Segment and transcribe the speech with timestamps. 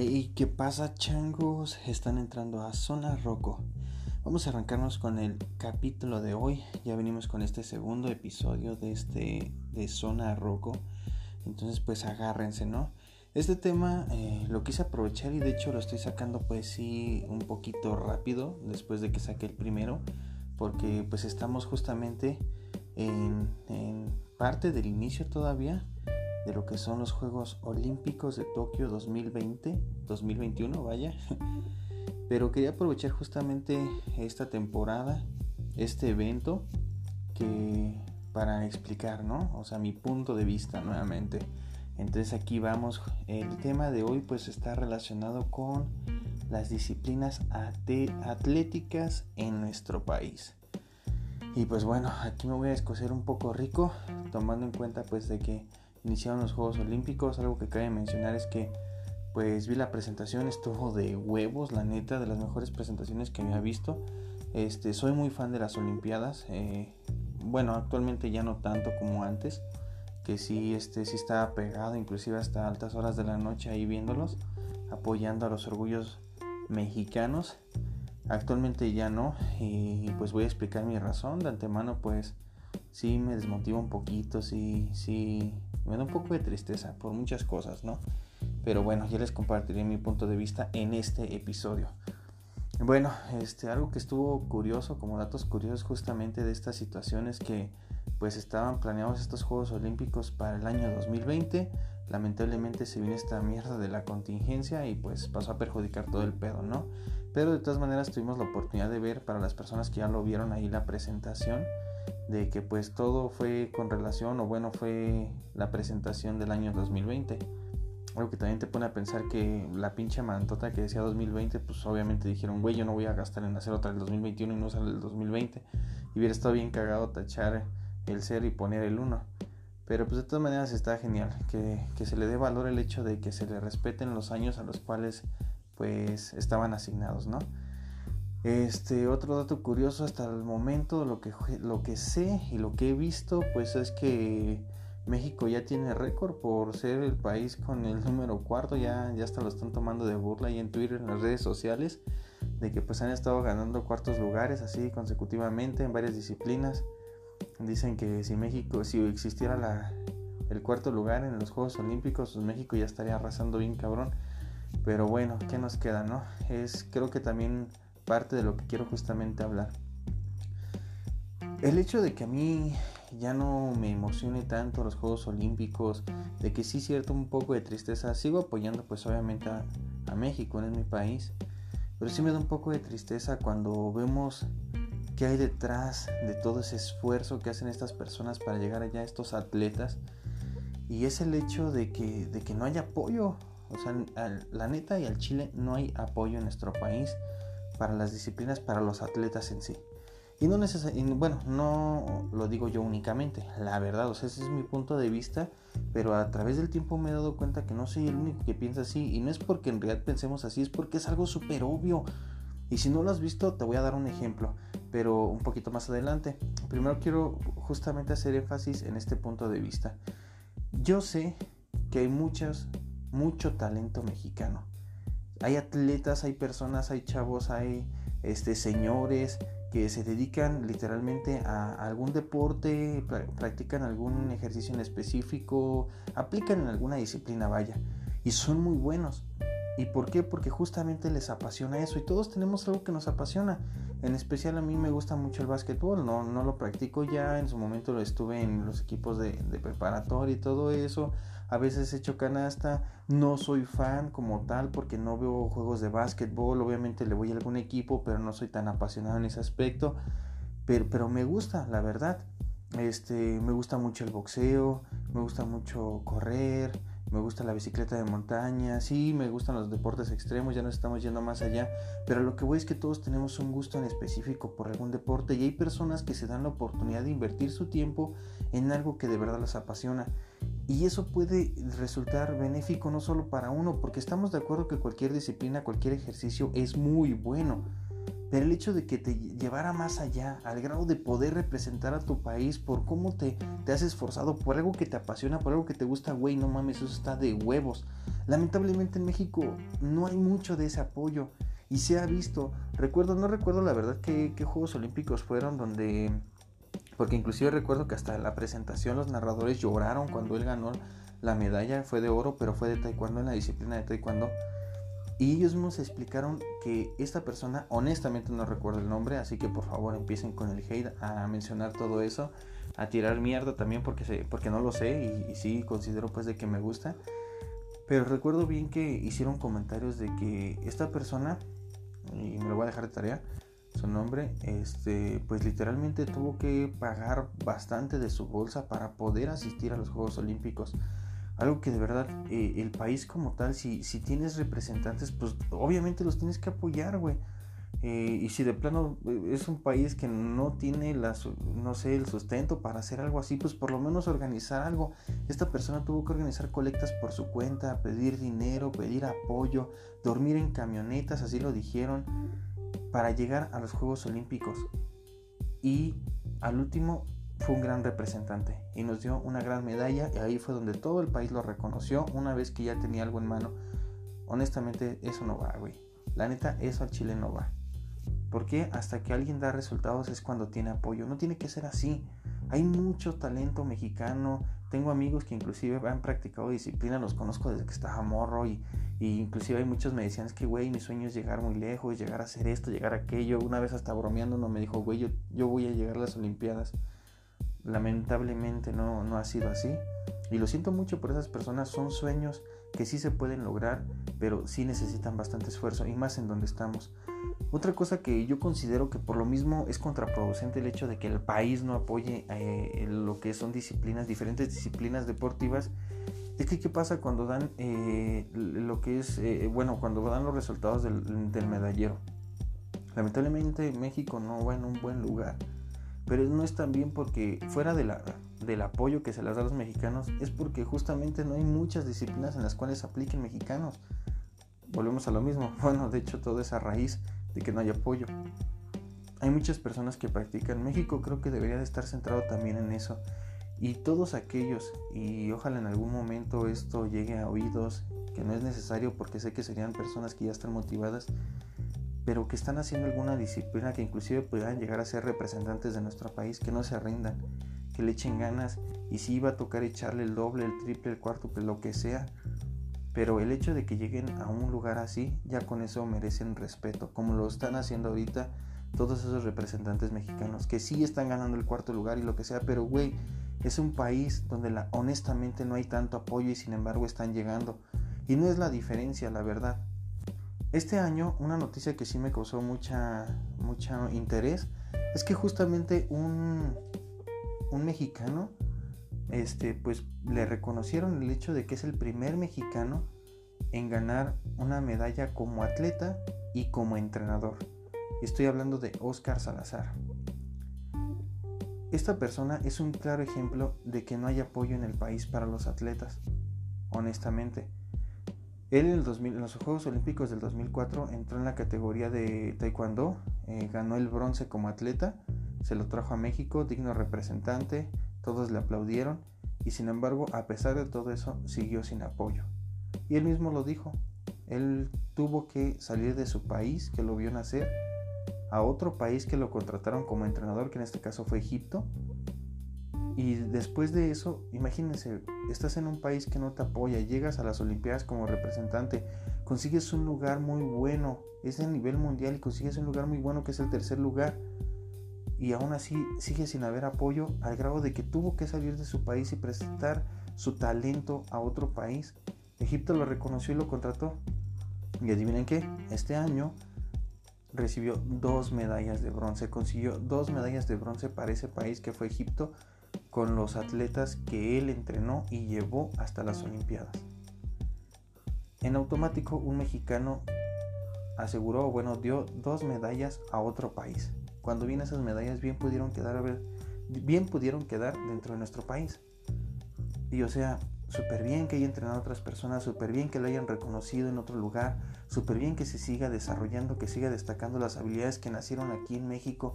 [0.00, 1.76] ¿Y qué pasa, changos?
[1.88, 3.58] Están entrando a Zona Roco.
[4.22, 6.62] Vamos a arrancarnos con el capítulo de hoy.
[6.84, 10.78] Ya venimos con este segundo episodio de este de Zona Roco.
[11.46, 12.92] Entonces, pues agárrense, ¿no?
[13.34, 17.40] Este tema eh, lo quise aprovechar y de hecho lo estoy sacando pues sí un
[17.40, 19.98] poquito rápido después de que saqué el primero.
[20.56, 22.38] Porque pues estamos justamente
[22.94, 25.84] en, en parte del inicio todavía
[26.48, 31.12] de lo que son los Juegos Olímpicos de Tokio 2020, 2021, vaya.
[32.30, 33.78] Pero quería aprovechar justamente
[34.16, 35.22] esta temporada,
[35.76, 36.64] este evento,
[37.34, 38.00] que
[38.32, 39.50] para explicar, ¿no?
[39.58, 41.38] O sea, mi punto de vista nuevamente.
[41.98, 43.02] Entonces aquí vamos.
[43.26, 45.84] El tema de hoy pues está relacionado con
[46.48, 50.54] las disciplinas atléticas en nuestro país.
[51.54, 53.92] Y pues bueno, aquí me voy a escocer un poco rico,
[54.32, 55.66] tomando en cuenta pues de que
[56.08, 57.38] iniciaron los Juegos Olímpicos.
[57.38, 58.72] Algo que cabe mencionar es que
[59.32, 63.60] pues vi la presentación, estuvo de huevos, la neta, de las mejores presentaciones que había
[63.60, 64.04] visto.
[64.52, 66.46] Este, soy muy fan de las Olimpiadas.
[66.48, 66.92] Eh,
[67.44, 69.62] bueno, actualmente ya no tanto como antes,
[70.24, 74.38] que sí, este, sí estaba pegado, inclusive hasta altas horas de la noche ahí viéndolos,
[74.90, 76.18] apoyando a los orgullos
[76.68, 77.58] mexicanos.
[78.28, 81.38] Actualmente ya no, y pues voy a explicar mi razón.
[81.38, 82.34] De antemano, pues
[82.90, 85.54] sí me desmotiva un poquito, sí, sí,
[85.88, 87.98] me da un poco de tristeza por muchas cosas, ¿no?
[88.64, 91.88] Pero bueno, ya les compartiré mi punto de vista en este episodio.
[92.80, 97.70] Bueno, este, algo que estuvo curioso, como datos curiosos justamente de estas situaciones que
[98.18, 101.70] pues estaban planeados estos Juegos Olímpicos para el año 2020.
[102.10, 106.32] Lamentablemente se vino esta mierda de la contingencia y pues pasó a perjudicar todo el
[106.32, 106.86] pedo, ¿no?
[107.34, 110.22] Pero de todas maneras tuvimos la oportunidad de ver para las personas que ya lo
[110.22, 111.62] vieron ahí la presentación
[112.28, 117.38] de que pues todo fue con relación o bueno fue la presentación del año 2020
[118.16, 121.84] algo que también te pone a pensar que la pinche mantota que decía 2020 pues
[121.86, 124.70] obviamente dijeron güey yo no voy a gastar en hacer otra del 2021 y no
[124.70, 125.62] sale el 2020
[126.14, 127.64] y hubiera estado bien cagado tachar
[128.06, 129.22] el 0 y poner el 1
[129.88, 133.02] pero pues de todas maneras está genial que, que se le dé valor el hecho
[133.02, 135.24] de que se le respeten los años a los cuales
[135.74, 137.40] pues estaban asignados no
[138.44, 142.90] este, otro dato curioso hasta el momento, lo que, lo que sé y lo que
[142.90, 144.62] he visto, pues es que
[145.06, 149.40] México ya tiene récord por ser el país con el número cuarto, ya, ya hasta
[149.40, 152.00] lo están tomando de burla y en Twitter, en las redes sociales,
[152.60, 156.84] de que pues han estado ganando cuartos lugares así consecutivamente en varias disciplinas.
[157.58, 159.92] Dicen que si México, si existiera la,
[160.50, 164.10] el cuarto lugar en los Juegos Olímpicos, pues México ya estaría arrasando bien cabrón.
[164.84, 166.22] Pero bueno, ¿qué nos queda, no?
[166.48, 167.68] Es, creo que también
[168.04, 169.70] parte de lo que quiero justamente hablar.
[171.62, 172.72] El hecho de que a mí
[173.18, 176.04] ya no me emocione tanto los Juegos Olímpicos,
[176.40, 179.64] de que sí cierto un poco de tristeza, sigo apoyando pues obviamente a,
[180.14, 181.32] México, es mi país,
[181.98, 184.46] pero sí me da un poco de tristeza cuando vemos
[185.18, 189.34] qué hay detrás de todo ese esfuerzo que hacen estas personas para llegar allá, estos
[189.34, 189.98] atletas,
[190.88, 193.36] y es el hecho de que, de que no hay apoyo,
[193.68, 197.16] o sea, la neta y al Chile no hay apoyo en nuestro país
[197.78, 199.76] para las disciplinas, para los atletas en sí.
[200.38, 204.48] Y no necesariamente, bueno, no lo digo yo únicamente, la verdad, o sea, ese es
[204.48, 205.50] mi punto de vista,
[205.92, 208.54] pero a través del tiempo me he dado cuenta que no soy el único que
[208.54, 211.64] piensa así, y no es porque en realidad pensemos así, es porque es algo súper
[211.64, 212.04] obvio.
[212.70, 214.54] Y si no lo has visto, te voy a dar un ejemplo,
[214.90, 216.36] pero un poquito más adelante.
[216.68, 219.96] Primero quiero justamente hacer énfasis en este punto de vista.
[220.72, 221.36] Yo sé
[221.90, 222.68] que hay muchas,
[223.10, 224.64] mucho talento mexicano
[225.40, 227.86] hay atletas, hay personas, hay chavos, hay
[228.22, 229.38] este, señores
[229.70, 233.04] que se dedican literalmente a algún deporte,
[233.36, 237.76] practican algún ejercicio en específico, aplican en alguna disciplina, vaya,
[238.24, 239.24] y son muy buenos.
[239.76, 240.24] ¿Y por qué?
[240.24, 243.60] Porque justamente les apasiona eso y todos tenemos algo que nos apasiona.
[244.02, 247.48] En especial a mí me gusta mucho el básquetbol, no, no lo practico ya, en
[247.48, 251.12] su momento lo estuve en los equipos de, de preparatoria y todo eso
[251.50, 255.88] a veces he hecho canasta, no soy fan como tal porque no veo juegos de
[255.88, 259.96] básquetbol, obviamente le voy a algún equipo, pero no soy tan apasionado en ese aspecto,
[260.66, 262.18] pero, pero me gusta, la verdad.
[262.78, 264.82] Este, me gusta mucho el boxeo,
[265.14, 266.78] me gusta mucho correr,
[267.10, 271.02] me gusta la bicicleta de montaña, sí, me gustan los deportes extremos, ya nos estamos
[271.02, 271.68] yendo más allá,
[272.06, 275.34] pero lo que voy es que todos tenemos un gusto en específico por algún deporte
[275.34, 278.14] y hay personas que se dan la oportunidad de invertir su tiempo
[278.52, 280.06] en algo que de verdad les apasiona.
[280.66, 285.12] Y eso puede resultar benéfico no solo para uno, porque estamos de acuerdo que cualquier
[285.12, 287.64] disciplina, cualquier ejercicio es muy bueno.
[288.30, 292.00] Pero el hecho de que te llevara más allá, al grado de poder representar a
[292.00, 295.64] tu país por cómo te, te has esforzado, por algo que te apasiona, por algo
[295.64, 297.86] que te gusta, güey, no mames, eso está de huevos.
[298.26, 301.30] Lamentablemente en México no hay mucho de ese apoyo
[301.70, 306.10] y se ha visto, recuerdo, no recuerdo la verdad qué, qué Juegos Olímpicos fueron donde,
[306.96, 310.72] porque inclusive recuerdo que hasta la presentación los narradores lloraron cuando él ganó
[311.22, 314.28] la medalla, fue de oro, pero fue de taekwondo en la disciplina de taekwondo
[315.18, 319.64] y ellos nos explicaron que esta persona, honestamente no recuerdo el nombre, así que por
[319.64, 322.30] favor empiecen con el hate a mencionar todo eso,
[322.76, 326.36] a tirar mierda también porque, sé, porque no lo sé y, sí considero pues de
[326.36, 326.94] que me gusta.
[327.88, 331.38] Pero recuerdo bien que hicieron comentarios de que esta persona,
[332.12, 333.22] y me lo voy a dejar de tarea,
[333.74, 339.72] su nombre, este, pues literalmente tuvo que pagar bastante de su bolsa para poder asistir
[339.72, 340.74] a los Juegos Olímpicos
[341.38, 346.04] algo que de verdad eh, el país como tal, si, si tienes representantes, pues obviamente
[346.04, 347.16] los tienes que apoyar, güey.
[347.82, 351.14] Eh, y si de plano eh, es un país que no tiene la,
[351.54, 354.92] no sé, el sustento para hacer algo así, pues por lo menos organizar algo.
[355.28, 359.70] Esta persona tuvo que organizar colectas por su cuenta, pedir dinero, pedir apoyo,
[360.02, 362.04] dormir en camionetas, así lo dijeron,
[362.90, 364.58] para llegar a los Juegos Olímpicos.
[365.62, 365.94] Y
[366.40, 367.06] al último
[367.38, 371.00] fue un gran representante y nos dio una gran medalla y ahí fue donde todo
[371.00, 373.52] el país lo reconoció una vez que ya tenía algo en mano.
[374.26, 375.80] Honestamente eso no va, güey.
[376.14, 377.50] La neta, eso al Chile no va.
[378.30, 381.06] Porque hasta que alguien da resultados es cuando tiene apoyo.
[381.06, 382.04] No tiene que ser así.
[382.50, 384.44] Hay mucho talento mexicano.
[384.70, 388.62] Tengo amigos que inclusive han practicado disciplina, los conozco desde que estaba morro y,
[389.00, 392.20] inclusive hay muchos me decían es que güey, mi sueño es llegar muy lejos, llegar
[392.20, 393.38] a hacer esto, llegar a aquello.
[393.38, 396.16] Una vez hasta bromeando uno me dijo, güey, yo, yo voy a llegar a las
[396.16, 396.74] Olimpiadas.
[397.68, 399.70] Lamentablemente no, no ha sido así.
[400.30, 402.42] Y lo siento mucho por esas personas, son sueños
[402.72, 403.84] que sí se pueden lograr,
[404.18, 406.90] pero sí necesitan bastante esfuerzo y más en donde estamos.
[407.50, 411.06] Otra cosa que yo considero que por lo mismo es contraproducente el hecho de que
[411.06, 415.70] el país no apoye eh, lo que son disciplinas, diferentes disciplinas deportivas,
[416.38, 420.34] es que qué pasa cuando dan eh, lo que es, eh, bueno, cuando dan los
[420.34, 421.98] resultados del, del medallero.
[422.94, 425.36] Lamentablemente México no va en un buen lugar
[426.08, 428.02] pero no es también porque fuera de la,
[428.44, 431.86] del apoyo que se les da a los mexicanos, es porque justamente no hay muchas
[431.86, 433.78] disciplinas en las cuales apliquen mexicanos.
[434.68, 436.98] Volvemos a lo mismo, bueno, de hecho todo es a raíz
[437.34, 438.06] de que no hay apoyo.
[439.20, 440.62] Hay muchas personas que practican.
[440.62, 442.98] México creo que debería de estar centrado también en eso.
[443.60, 447.82] Y todos aquellos, y ojalá en algún momento esto llegue a oídos,
[448.14, 451.06] que no es necesario porque sé que serían personas que ya están motivadas,
[452.08, 456.08] pero que están haciendo alguna disciplina que inclusive puedan llegar a ser representantes de nuestro
[456.14, 457.18] país, que no se rindan,
[457.74, 458.58] que le echen ganas
[458.90, 462.06] y si va a tocar echarle el doble, el triple, el cuarto, lo que sea.
[462.94, 466.94] Pero el hecho de que lleguen a un lugar así, ya con eso merecen respeto,
[466.94, 468.30] como lo están haciendo ahorita
[468.74, 472.40] todos esos representantes mexicanos, que sí están ganando el cuarto lugar y lo que sea,
[472.40, 472.94] pero güey,
[473.44, 477.58] es un país donde honestamente no hay tanto apoyo y sin embargo están llegando.
[478.06, 479.60] Y no es la diferencia, la verdad.
[480.50, 483.06] Este año una noticia que sí me causó mucha,
[483.36, 484.48] mucho interés
[484.94, 486.56] es que justamente un,
[487.50, 488.30] un mexicano,
[489.10, 492.88] este, pues le reconocieron el hecho de que es el primer mexicano
[493.52, 495.98] en ganar una medalla como atleta
[496.32, 497.36] y como entrenador.
[498.00, 499.74] Estoy hablando de Oscar Salazar.
[501.72, 505.26] Esta persona es un claro ejemplo de que no hay apoyo en el país para
[505.26, 506.00] los atletas,
[506.70, 507.46] honestamente.
[508.50, 508.84] Él en,
[509.20, 514.26] los Juegos Olímpicos del 2004 entró en la categoría de Taekwondo, eh, ganó el bronce
[514.26, 514.94] como atleta,
[515.42, 517.68] se lo trajo a México, digno representante,
[518.02, 519.00] todos le aplaudieron
[519.44, 522.24] y sin embargo, a pesar de todo eso, siguió sin apoyo.
[522.88, 523.72] Y él mismo lo dijo,
[524.26, 527.48] él tuvo que salir de su país, que lo vio nacer,
[528.30, 531.64] a otro país que lo contrataron como entrenador, que en este caso fue Egipto,
[532.96, 535.02] y después de eso, imagínense,
[535.32, 538.84] estás en un país que no te apoya, llegas a las Olimpiadas como representante,
[539.24, 543.24] consigues un lugar muy bueno, es a nivel mundial y consigues un lugar muy bueno
[543.24, 544.18] que es el tercer lugar.
[545.18, 548.64] Y aún así sigue sin haber apoyo al grado de que tuvo que salir de
[548.64, 551.94] su país y presentar su talento a otro país.
[552.38, 553.98] Egipto lo reconoció y lo contrató.
[554.80, 556.34] Y adivinen qué, este año
[557.32, 561.88] recibió dos medallas de bronce, consiguió dos medallas de bronce para ese país que fue
[561.88, 562.32] Egipto
[562.90, 566.72] con los atletas que él entrenó y llevó hasta las Olimpiadas.
[568.40, 570.02] En automático, un mexicano
[570.96, 573.90] aseguró, bueno, dio dos medallas a otro país.
[574.20, 576.20] Cuando bien esas medallas bien pudieron quedar,
[576.68, 578.80] bien pudieron quedar dentro de nuestro país.
[579.90, 583.08] Y o sea, súper bien que haya entrenado a otras personas, súper bien que lo
[583.08, 587.56] hayan reconocido en otro lugar, súper bien que se siga desarrollando, que siga destacando las
[587.56, 589.34] habilidades que nacieron aquí en México.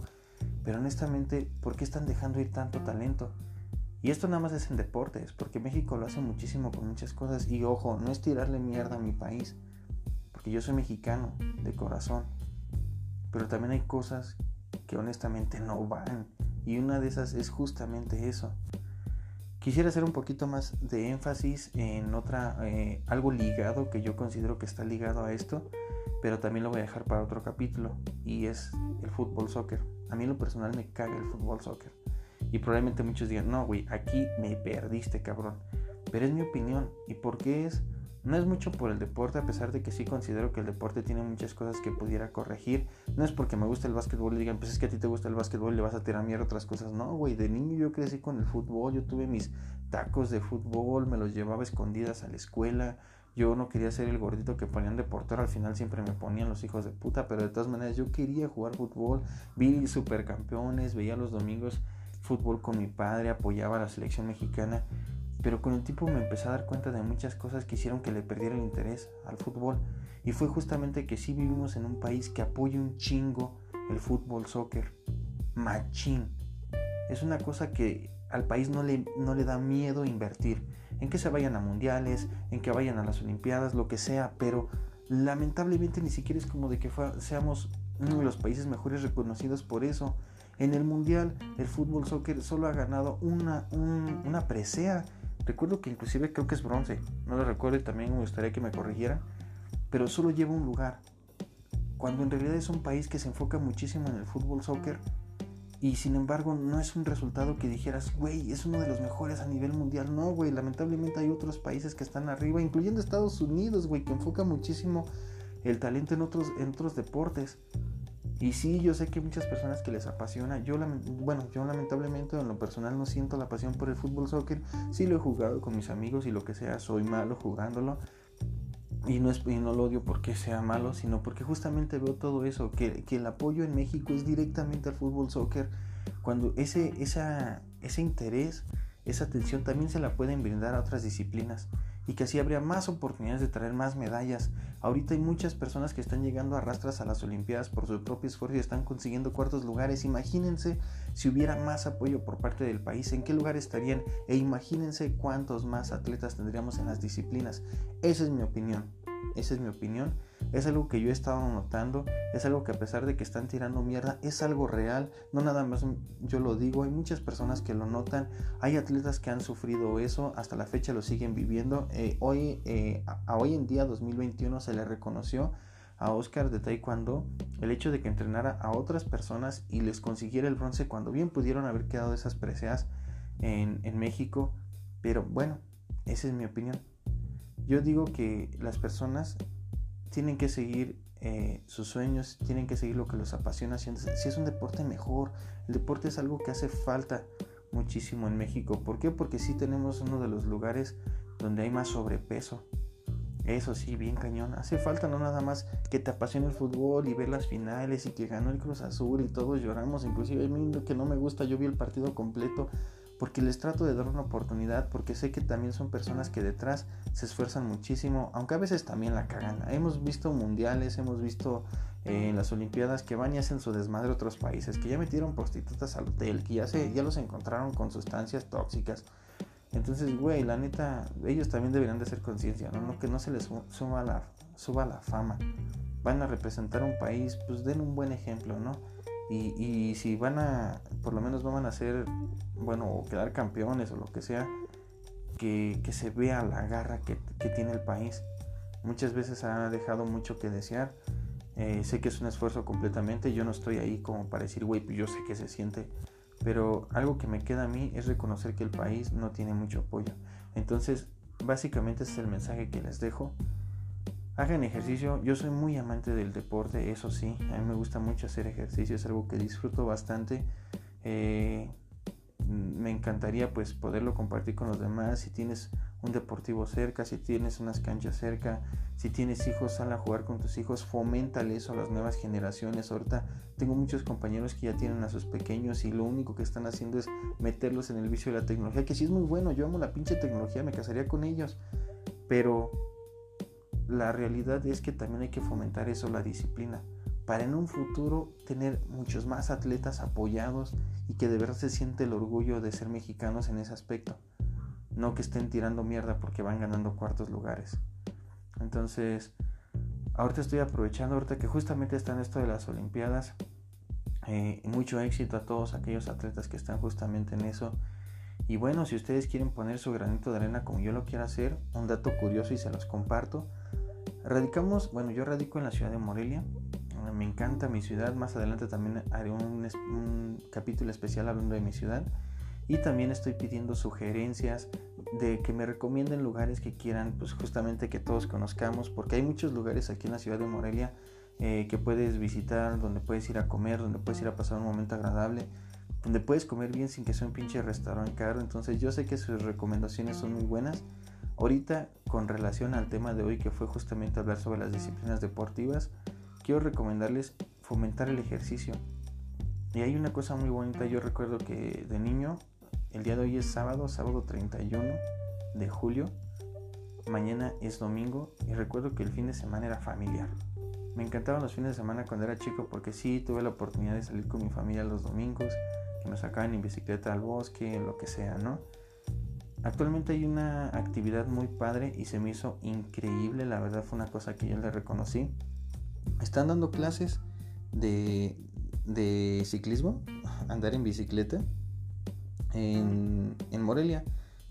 [0.64, 3.30] Pero honestamente, ¿por qué están dejando ir tanto talento?
[4.02, 7.50] Y esto nada más es en deportes, porque México lo hace muchísimo con muchas cosas.
[7.50, 9.56] Y ojo, no es tirarle mierda a mi país,
[10.32, 12.24] porque yo soy mexicano de corazón.
[13.30, 14.36] Pero también hay cosas
[14.86, 16.26] que honestamente no van.
[16.66, 18.52] Y una de esas es justamente eso.
[19.58, 24.58] Quisiera hacer un poquito más de énfasis en otra, eh, algo ligado que yo considero
[24.58, 25.70] que está ligado a esto,
[26.20, 28.70] pero también lo voy a dejar para otro capítulo, y es
[29.02, 29.93] el fútbol soccer.
[30.10, 31.92] A mí lo personal me caga el fútbol soccer.
[32.52, 35.54] Y probablemente muchos digan, no, güey, aquí me perdiste, cabrón.
[36.10, 36.90] Pero es mi opinión.
[37.08, 37.82] ¿Y por qué es?
[38.24, 41.02] No es mucho por el deporte, a pesar de que sí considero que el deporte
[41.02, 42.86] tiene muchas cosas que pudiera corregir.
[43.16, 45.06] No es porque me gusta el básquetbol y digan, pues es que a ti te
[45.06, 46.90] gusta el básquetbol y le vas a tirar mierda otras cosas.
[46.90, 49.50] No, güey, de niño yo crecí con el fútbol, yo tuve mis
[49.90, 52.98] tacos de fútbol, me los llevaba escondidas a la escuela.
[53.36, 56.48] Yo no quería ser el gordito que ponían de portero, al final siempre me ponían
[56.48, 59.22] los hijos de puta, pero de todas maneras yo quería jugar fútbol.
[59.56, 61.80] Vi supercampeones, veía los domingos
[62.22, 64.84] fútbol con mi padre, apoyaba a la selección mexicana
[65.44, 68.10] pero con el tiempo me empecé a dar cuenta de muchas cosas que hicieron que
[68.10, 69.78] le perdiera el interés al fútbol.
[70.24, 73.60] Y fue justamente que sí vivimos en un país que apoya un chingo
[73.90, 74.94] el fútbol, soccer.
[75.54, 76.30] Machín.
[77.10, 80.66] Es una cosa que al país no le, no le da miedo invertir.
[81.04, 84.32] En que se vayan a mundiales, en que vayan a las olimpiadas, lo que sea.
[84.38, 84.68] Pero
[85.08, 87.68] lamentablemente ni siquiera es como de que seamos
[88.00, 90.16] uno de los países mejores reconocidos por eso.
[90.58, 95.04] En el mundial, el fútbol soccer solo ha ganado una, una presea
[95.46, 98.62] Recuerdo que inclusive creo que es bronce, no lo recuerdo y también me gustaría que
[98.62, 99.20] me corrigiera,
[99.90, 101.00] pero solo lleva un lugar.
[101.98, 104.98] Cuando en realidad es un país que se enfoca muchísimo en el fútbol soccer
[105.84, 109.40] y sin embargo no es un resultado que dijeras, güey, es uno de los mejores
[109.40, 110.16] a nivel mundial.
[110.16, 114.44] No, güey, lamentablemente hay otros países que están arriba, incluyendo Estados Unidos, güey, que enfoca
[114.44, 115.04] muchísimo
[115.62, 117.58] el talento en otros, en otros deportes.
[118.40, 120.58] Y sí, yo sé que hay muchas personas que les apasiona.
[120.60, 120.78] Yo,
[121.20, 124.62] bueno, yo lamentablemente en lo personal no siento la pasión por el fútbol soccer.
[124.90, 127.98] Sí lo he jugado con mis amigos y lo que sea, soy malo jugándolo.
[129.06, 132.70] Y no, es, no lo odio porque sea malo, sino porque justamente veo todo eso,
[132.72, 135.68] que, que el apoyo en México es directamente al fútbol soccer.
[136.22, 138.64] Cuando ese, esa, ese interés,
[139.04, 141.68] esa atención también se la pueden brindar a otras disciplinas
[142.06, 144.50] y que así habría más oportunidades de traer más medallas.
[144.80, 148.28] Ahorita hay muchas personas que están llegando a rastras a las Olimpiadas por su propio
[148.28, 150.04] esfuerzo y están consiguiendo cuartos lugares.
[150.04, 150.78] Imagínense
[151.14, 155.64] si hubiera más apoyo por parte del país, en qué lugar estarían e imagínense cuántos
[155.64, 157.62] más atletas tendríamos en las disciplinas.
[158.02, 158.90] Esa es mi opinión.
[159.34, 160.14] Esa es mi opinión
[160.54, 163.48] es algo que yo he estado notando, es algo que a pesar de que están
[163.48, 165.84] tirando mierda, es algo real, no nada más
[166.20, 168.28] yo lo digo, hay muchas personas que lo notan,
[168.60, 171.88] hay atletas que han sufrido eso, hasta la fecha lo siguen viviendo.
[171.90, 175.52] Eh, hoy, eh, a, hoy en día, 2021, se le reconoció
[175.98, 177.26] a Oscar de Taekwondo
[177.60, 181.30] el hecho de que entrenara a otras personas y les consiguiera el bronce cuando bien
[181.30, 182.86] pudieron haber quedado esas preseas
[183.40, 184.54] en, México.
[185.00, 185.58] Pero bueno,
[186.04, 186.76] esa es mi opinión.
[187.66, 189.36] Yo digo que las personas
[190.10, 193.78] tienen que seguir eh, sus sueños, tienen que seguir lo que los apasiona.
[193.78, 195.32] Si es un deporte mejor,
[195.68, 197.24] el deporte es algo que hace falta
[197.72, 198.80] muchísimo en México.
[198.80, 199.10] ¿Por qué?
[199.10, 200.96] Porque sí tenemos uno de los lugares
[201.38, 202.62] donde hay más sobrepeso.
[203.44, 204.54] Eso sí, bien cañón.
[204.54, 208.10] Hace falta no nada más que te apasione el fútbol y ver las finales y
[208.12, 210.04] que ganó el Cruz Azul y todos lloramos.
[210.04, 212.68] Inclusive a mí que no me gusta, yo vi el partido completo
[213.18, 216.86] porque les trato de dar una oportunidad, porque sé que también son personas que detrás
[217.12, 219.64] se esfuerzan muchísimo, aunque a veces también la cagan.
[219.68, 221.64] Hemos visto mundiales, hemos visto
[222.04, 224.98] eh, en las Olimpiadas que van y hacen su desmadre a otros países, que ya
[224.98, 229.04] metieron prostitutas al hotel, que ya, se, ya los encontraron con sustancias tóxicas.
[229.74, 232.80] Entonces, güey, la neta, ellos también deberían de hacer conciencia, ¿no?
[232.80, 232.98] ¿no?
[232.98, 234.22] Que no se les suba la,
[234.56, 235.38] suba la fama.
[236.02, 238.72] Van a representar un país, pues den un buen ejemplo, ¿no?
[239.30, 242.04] Y, y, si van a, por lo menos van a ser,
[242.54, 244.46] bueno, o quedar campeones o lo que sea,
[245.38, 248.22] que, que se vea la garra que, que, tiene el país.
[248.82, 250.94] Muchas veces ha dejado mucho que desear.
[251.56, 253.32] Eh, sé que es un esfuerzo completamente.
[253.32, 255.88] Yo no estoy ahí como para decir, güey, pues yo sé que se siente.
[256.42, 259.80] Pero algo que me queda a mí es reconocer que el país no tiene mucho
[259.80, 260.12] apoyo.
[260.54, 261.08] Entonces,
[261.44, 263.32] básicamente ese es el mensaje que les dejo.
[264.36, 268.26] Hagan ejercicio, yo soy muy amante del deporte, eso sí, a mí me gusta mucho
[268.26, 270.44] hacer ejercicio, es algo que disfruto bastante.
[271.04, 271.70] Eh,
[272.48, 275.20] me encantaría pues poderlo compartir con los demás.
[275.20, 275.70] Si tienes
[276.04, 278.60] un deportivo cerca, si tienes unas canchas cerca,
[278.96, 282.92] si tienes hijos, sal a jugar con tus hijos, foméntale eso a las nuevas generaciones.
[282.92, 283.24] Ahorita
[283.56, 286.98] tengo muchos compañeros que ya tienen a sus pequeños y lo único que están haciendo
[286.98, 287.06] es
[287.38, 289.92] meterlos en el vicio de la tecnología, que sí es muy bueno, yo amo la
[289.92, 291.56] pinche tecnología, me casaría con ellos,
[292.28, 292.70] pero
[293.88, 296.82] la realidad es que también hay que fomentar eso, la disciplina,
[297.24, 300.74] para en un futuro tener muchos más atletas apoyados
[301.08, 304.18] y que de verdad se siente el orgullo de ser mexicanos en ese aspecto.
[304.96, 307.78] No que estén tirando mierda porque van ganando cuartos lugares.
[308.60, 309.32] Entonces,
[310.14, 313.34] ahorita estoy aprovechando, ahorita que justamente está en esto de las Olimpiadas,
[314.26, 317.72] eh, mucho éxito a todos aquellos atletas que están justamente en eso.
[318.46, 321.58] Y bueno, si ustedes quieren poner su granito de arena como yo lo quiero hacer,
[321.72, 323.46] un dato curioso y se los comparto.
[324.24, 326.42] Radicamos, bueno, yo radico en la ciudad de Morelia.
[327.14, 328.14] Me encanta mi ciudad.
[328.14, 332.04] Más adelante también haré un capítulo especial hablando de mi ciudad.
[332.66, 334.68] Y también estoy pidiendo sugerencias
[335.20, 339.52] de que me recomienden lugares que quieran, pues justamente que todos conozcamos, porque hay muchos
[339.52, 340.94] lugares aquí en la ciudad de Morelia
[341.40, 344.64] eh, que puedes visitar, donde puedes ir a comer, donde puedes ir a pasar un
[344.64, 345.46] momento agradable,
[346.02, 348.40] donde puedes comer bien sin que sea un pinche restaurante caro.
[348.40, 350.82] Entonces yo sé que sus recomendaciones son muy buenas.
[351.36, 355.90] Ahorita, con relación al tema de hoy, que fue justamente hablar sobre las disciplinas deportivas,
[356.44, 358.74] quiero recomendarles fomentar el ejercicio.
[359.74, 362.38] Y hay una cosa muy bonita, yo recuerdo que de niño
[362.94, 364.84] el día de hoy es sábado, sábado 31
[365.54, 366.10] de julio.
[367.10, 370.28] Mañana es domingo y recuerdo que el fin de semana era familiar.
[370.94, 374.02] Me encantaban los fines de semana cuando era chico porque sí tuve la oportunidad de
[374.04, 375.52] salir con mi familia los domingos,
[376.02, 378.60] que nos sacaban en bicicleta al bosque, lo que sea, ¿no?
[379.64, 384.06] Actualmente hay una actividad muy padre y se me hizo increíble, la verdad fue una
[384.06, 385.28] cosa que yo le reconocí.
[386.22, 387.18] Están dando clases
[387.72, 388.36] de,
[388.84, 390.00] de ciclismo,
[390.48, 391.44] andar en bicicleta
[392.54, 394.04] en, Morelia.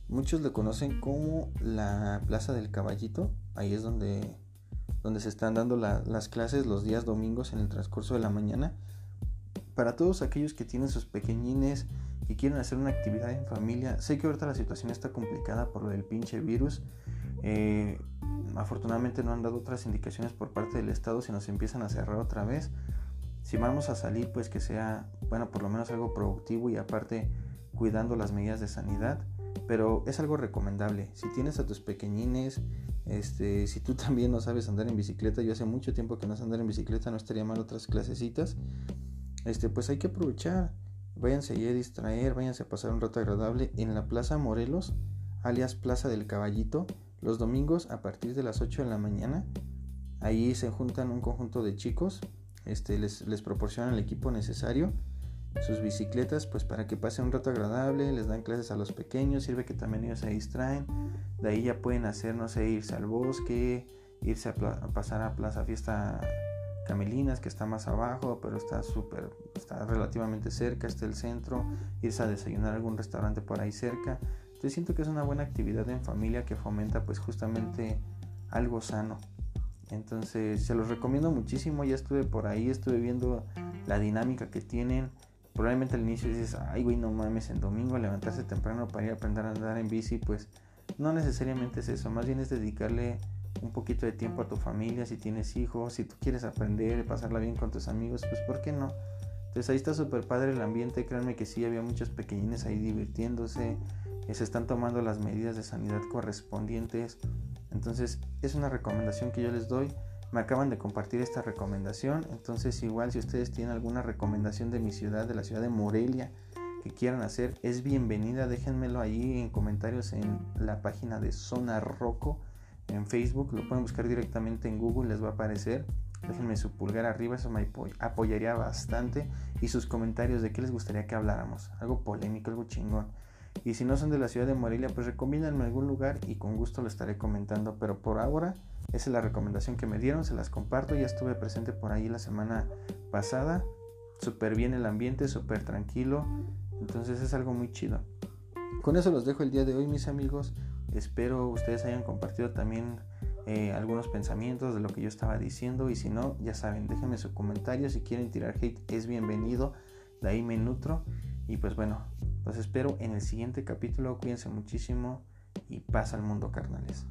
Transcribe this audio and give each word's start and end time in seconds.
Muchos 0.10 0.42
lo 0.42 0.54
conocen 0.54 1.00
como 1.00 1.50
la 1.60 2.22
Plaza 2.28 2.54
del 2.54 2.72
Caballito. 2.72 3.32
Ahí 3.56 3.74
es 3.74 3.84
donde, 3.84 4.36
donde 5.02 5.20
se 5.20 5.30
están 5.30 5.54
dando 5.54 5.78
las 5.78 6.30
clases 6.30 6.66
los 6.66 6.84
días 6.84 7.06
domingos 7.06 7.54
en 7.54 7.60
el 7.60 7.70
transcurso 7.70 8.14
de 8.14 8.20
la 8.20 8.30
mañana. 8.30 8.74
Para 9.76 9.96
todos 9.96 10.22
aquellos 10.22 10.54
que 10.54 10.66
tienen 10.66 10.90
sus 10.90 11.06
pequeñines 11.06 11.88
y 12.28 12.36
quieren 12.36 12.60
hacer 12.60 12.78
una 12.78 12.90
actividad 12.90 13.32
en 13.32 13.46
familia, 13.46 14.00
sé 14.02 14.18
que 14.18 14.28
ahorita 14.28 14.46
la 14.46 14.56
situación 14.56 14.92
está 14.92 15.12
complicada 15.12 15.70
por 15.70 15.84
lo 15.84 15.90
del 15.90 16.04
pinche 16.04 16.40
virus. 16.40 16.82
Eh, 17.42 18.00
afortunadamente 18.56 19.24
no 19.24 19.32
han 19.32 19.42
dado 19.42 19.58
otras 19.58 19.86
indicaciones 19.86 20.32
por 20.34 20.52
parte 20.52 20.78
del 20.78 20.90
Estado 20.90 21.22
si 21.22 21.32
nos 21.32 21.50
empiezan 21.50 21.82
a 21.82 21.90
cerrar 21.90 22.18
otra 22.18 22.44
vez. 22.44 22.70
Si 23.42 23.58
vamos 23.58 23.90
a 23.90 23.96
salir, 23.96 24.32
pues 24.32 24.50
que 24.50 24.60
sea, 24.60 25.10
bueno, 25.30 25.50
por 25.50 25.64
lo 25.64 25.70
menos 25.70 25.92
algo 25.92 26.14
productivo 26.14 26.70
y 26.70 26.78
aparte 26.78 27.30
cuidando 27.76 28.16
las 28.16 28.32
medidas 28.32 28.60
de 28.60 28.68
sanidad, 28.68 29.26
pero 29.68 30.04
es 30.08 30.20
algo 30.20 30.38
recomendable. 30.38 31.10
Si 31.14 31.32
tienes 31.34 31.60
a 31.60 31.66
tus 31.66 31.80
pequeñines, 31.80 32.62
este, 33.06 33.68
si 33.68 33.80
tú 33.80 33.96
también 33.96 34.32
no 34.32 34.42
sabes 34.42 34.70
andar 34.70 34.88
en 34.88 34.96
bicicleta, 34.96 35.42
yo 35.42 35.54
hace 35.54 35.66
mucho 35.66 35.94
tiempo 35.94 36.20
que 36.20 36.28
no 36.28 36.36
sé 36.36 36.44
andar 36.44 36.60
en 36.60 36.68
bicicleta, 36.68 37.12
no 37.12 37.18
estaría 37.18 37.46
mal 37.46 37.60
otras 37.60 37.88
clasecitas, 37.88 38.56
este, 39.46 39.70
pues 39.70 39.90
hay 39.90 39.98
que 39.98 40.08
aprovechar. 40.08 40.74
Váyanse 41.16 41.54
a 41.54 41.74
distraer, 41.74 42.34
váyanse 42.34 42.64
a 42.64 42.70
pasar 42.70 42.92
un 42.92 43.00
rato 43.00 43.20
agradable 43.20 43.72
en 43.78 43.94
la 43.94 44.08
Plaza 44.08 44.40
Morelos, 44.40 44.94
alias 45.44 45.76
Plaza 45.76 46.10
del 46.10 46.26
Caballito, 46.26 46.88
los 47.22 47.38
domingos 47.38 47.90
a 47.92 48.02
partir 48.02 48.34
de 48.34 48.42
las 48.42 48.62
8 48.62 48.84
de 48.84 48.90
la 48.90 48.98
mañana. 48.98 49.46
Ahí 50.22 50.56
se 50.56 50.72
juntan 50.72 51.12
un 51.12 51.22
conjunto 51.22 51.62
de 51.62 51.76
chicos, 51.76 52.20
este, 52.66 52.98
les, 52.98 53.28
les 53.28 53.42
proporcionan 53.44 53.94
el 53.94 54.00
equipo 54.00 54.32
necesario 54.32 54.94
sus 55.62 55.82
bicicletas 55.82 56.48
pues 56.48 56.64
para 56.64 56.88
que 56.88 56.98
pase 56.98 57.22
un 57.22 57.32
rato 57.32 57.50
agradable, 57.50 58.12
les 58.12 58.28
dan 58.28 58.42
clases 58.42 58.72
a 58.72 58.76
los 58.76 58.92
pequeños, 58.92 59.44
sirve 59.44 59.66
que 59.66 59.74
también 59.74 60.04
ellos 60.04 60.20
se 60.20 60.30
distraen, 60.30 60.86
de 61.42 61.50
ahí 61.50 61.64
ya 61.64 61.82
pueden 61.82 62.06
hacer, 62.06 62.36
no 62.36 62.48
sé, 62.48 62.70
irse 62.70 62.96
al 62.96 63.06
bosque, 63.06 63.88
irse 64.22 64.50
a, 64.50 64.54
pasar 64.94 65.22
a 65.22 65.36
Plaza 65.36 65.64
Fiesta 65.64 66.20
Camelinas 66.88 67.40
que 67.40 67.50
está 67.50 67.66
más 67.66 67.88
abajo, 67.88 68.40
pero 68.42 68.58
está 68.58 68.84
súper, 68.84 69.30
está 69.56 69.86
relativamente 69.86 70.52
cerca, 70.52 70.88
está 70.88 71.06
el 71.06 71.16
centro, 71.16 71.66
irse 72.02 72.24
a 72.24 72.28
desayunar 72.28 72.74
a 72.74 72.76
algún 72.76 72.98
restaurante 72.98 73.42
por 73.42 73.62
ahí 73.62 73.72
cerca. 73.72 74.20
Entonces 74.48 74.74
siento 74.74 74.94
que 74.94 75.02
es 75.02 75.08
una 75.08 75.24
buena 75.24 75.44
actividad 75.44 75.90
en 75.90 76.04
familia 76.04 76.46
que 76.46 76.56
fomenta 76.56 77.06
pues 77.06 77.20
justamente 77.20 78.00
algo 78.50 78.82
sano. 78.82 79.18
Entonces 79.92 80.66
se 80.66 80.76
los 80.76 80.90
recomiendo 80.90 81.32
muchísimo, 81.32 81.84
ya 81.84 81.96
estuve 81.96 82.24
por 82.24 82.48
ahí, 82.48 82.70
estuve 82.70 82.98
viendo 82.98 83.46
la 83.86 84.00
dinámica 84.00 84.50
que 84.50 84.62
tienen 84.62 85.12
probablemente 85.54 85.96
al 85.96 86.02
inicio 86.02 86.30
dices, 86.30 86.56
ay, 86.56 86.84
güey, 86.84 86.96
no 86.98 87.12
mames, 87.12 87.50
en 87.50 87.60
domingo 87.60 87.98
levantarse 87.98 88.44
temprano 88.44 88.88
para 88.88 89.06
ir 89.06 89.12
a 89.12 89.14
aprender 89.16 89.46
a 89.46 89.52
andar 89.52 89.78
en 89.78 89.88
bici, 89.88 90.18
pues 90.18 90.48
no 90.98 91.14
necesariamente 91.14 91.80
es 91.80 91.90
eso, 91.90 92.10
más 92.10 92.26
bien 92.26 92.40
es 92.40 92.50
dedicarle 92.50 93.18
un 93.62 93.72
poquito 93.72 94.06
de 94.06 94.12
tiempo 94.12 94.42
a 94.42 94.48
tu 94.48 94.58
familia, 94.58 95.06
si 95.06 95.18
tienes 95.18 95.56
hijos, 95.56 95.94
si 95.94 96.06
tú 96.06 96.16
quieres 96.20 96.44
aprender, 96.44 97.06
pasarla 97.06 97.40
bien 97.40 97.56
con 97.56 97.72
tus 97.72 97.88
amigos, 97.88 98.24
pues 98.28 98.42
¿por 98.42 98.62
qué 98.62 98.72
no? 98.72 98.92
Entonces 99.48 99.70
ahí 99.70 99.76
está 99.76 99.94
súper 99.94 100.26
padre 100.26 100.52
el 100.52 100.62
ambiente, 100.62 101.06
créanme 101.06 101.36
que 101.36 101.46
sí, 101.46 101.64
había 101.64 101.84
muchos 101.84 102.10
pequeñines 102.10 102.66
ahí 102.66 102.80
divirtiéndose, 102.80 103.78
eh, 104.28 104.34
se 104.34 104.44
están 104.44 104.66
tomando 104.66 105.02
las 105.02 105.20
medidas 105.20 105.56
de 105.56 105.62
sanidad 105.62 106.02
correspondientes, 106.12 107.20
entonces 107.72 108.20
es 108.42 108.56
una 108.56 108.70
recomendación 108.70 109.32
que 109.32 109.44
yo 109.44 109.52
les 109.52 109.68
doy 109.68 109.94
me 110.34 110.40
acaban 110.40 110.70
de 110.70 110.78
compartir 110.78 111.22
esta 111.22 111.42
recomendación. 111.42 112.26
Entonces 112.32 112.82
igual 112.84 113.12
si 113.12 113.20
ustedes 113.20 113.52
tienen 113.52 113.72
alguna 113.72 114.02
recomendación 114.02 114.72
de 114.72 114.80
mi 114.80 114.92
ciudad, 114.92 115.28
de 115.28 115.36
la 115.36 115.44
ciudad 115.44 115.62
de 115.62 115.70
Morelia, 115.70 116.32
que 116.84 116.90
quieran 116.90 117.22
hacer, 117.22 117.58
es 117.62 117.84
bienvenida. 117.84 118.48
Déjenmelo 118.48 119.00
ahí 119.00 119.40
en 119.40 119.50
comentarios 119.50 120.12
en 120.12 120.40
la 120.58 120.82
página 120.82 121.20
de 121.20 121.32
Zona 121.32 121.80
Roco 121.80 122.40
en 122.88 123.06
Facebook. 123.06 123.54
Lo 123.54 123.68
pueden 123.68 123.84
buscar 123.84 124.08
directamente 124.08 124.68
en 124.68 124.80
Google, 124.80 125.08
les 125.10 125.24
va 125.24 125.30
a 125.30 125.32
aparecer. 125.34 125.86
Déjenme 126.28 126.58
su 126.58 126.72
pulgar 126.72 127.06
arriba, 127.06 127.36
eso 127.36 127.50
me 127.50 127.70
apoyaría 128.00 128.56
bastante. 128.56 129.30
Y 129.62 129.68
sus 129.68 129.86
comentarios 129.86 130.42
de 130.42 130.52
qué 130.52 130.62
les 130.62 130.72
gustaría 130.72 131.06
que 131.06 131.16
habláramos. 131.16 131.70
Algo 131.80 132.04
polémico, 132.04 132.50
algo 132.50 132.64
chingón. 132.64 133.08
Y 133.64 133.76
si 133.76 133.86
no 133.86 133.96
son 133.96 134.10
de 134.10 134.20
la 134.20 134.28
ciudad 134.28 134.48
de 134.48 134.54
Morelia, 134.54 134.90
pues 134.90 135.08
recomiéndanme 135.08 135.64
algún 135.64 135.88
lugar 135.88 136.20
y 136.28 136.36
con 136.36 136.58
gusto 136.58 136.82
lo 136.82 136.88
estaré 136.88 137.18
comentando. 137.18 137.78
Pero 137.80 138.00
por 138.00 138.20
ahora, 138.20 138.56
esa 138.92 139.10
es 139.10 139.14
la 139.14 139.22
recomendación 139.22 139.78
que 139.78 139.88
me 139.88 140.00
dieron, 140.00 140.26
se 140.26 140.34
las 140.34 140.50
comparto. 140.50 140.96
Ya 140.96 141.06
estuve 141.06 141.36
presente 141.36 141.72
por 141.72 141.92
ahí 141.92 142.10
la 142.10 142.20
semana 142.20 142.68
pasada. 143.12 143.64
Súper 144.20 144.56
bien 144.56 144.74
el 144.74 144.86
ambiente, 144.86 145.28
súper 145.28 145.64
tranquilo. 145.64 146.26
Entonces 146.80 147.22
es 147.22 147.34
algo 147.34 147.54
muy 147.54 147.72
chido. 147.72 148.02
Con 148.82 148.98
eso 148.98 149.12
los 149.12 149.26
dejo 149.26 149.44
el 149.44 149.52
día 149.52 149.64
de 149.64 149.76
hoy, 149.76 149.88
mis 149.88 150.08
amigos. 150.08 150.54
Espero 150.94 151.48
ustedes 151.48 151.86
hayan 151.86 152.04
compartido 152.04 152.52
también 152.52 153.00
eh, 153.46 153.72
algunos 153.72 154.08
pensamientos 154.08 154.76
de 154.76 154.82
lo 154.82 154.90
que 154.90 155.02
yo 155.02 155.08
estaba 155.08 155.38
diciendo. 155.38 155.90
Y 155.90 155.96
si 155.96 156.10
no, 156.10 156.38
ya 156.42 156.54
saben, 156.54 156.88
déjenme 156.88 157.18
su 157.18 157.34
comentario. 157.34 157.90
Si 157.90 158.02
quieren 158.02 158.30
tirar 158.30 158.56
hate, 158.62 158.80
es 158.92 159.08
bienvenido. 159.08 159.74
De 160.22 160.30
ahí 160.30 160.42
me 160.42 160.58
nutro. 160.58 161.04
Y 161.48 161.58
pues 161.58 161.76
bueno, 161.76 162.00
los 162.46 162.58
espero 162.58 162.98
en 163.00 163.14
el 163.14 163.22
siguiente 163.22 163.64
capítulo. 163.64 164.18
Cuídense 164.18 164.50
muchísimo 164.50 165.24
y 165.70 165.80
pasa 165.80 166.18
al 166.18 166.24
mundo, 166.24 166.52
carnales. 166.52 167.06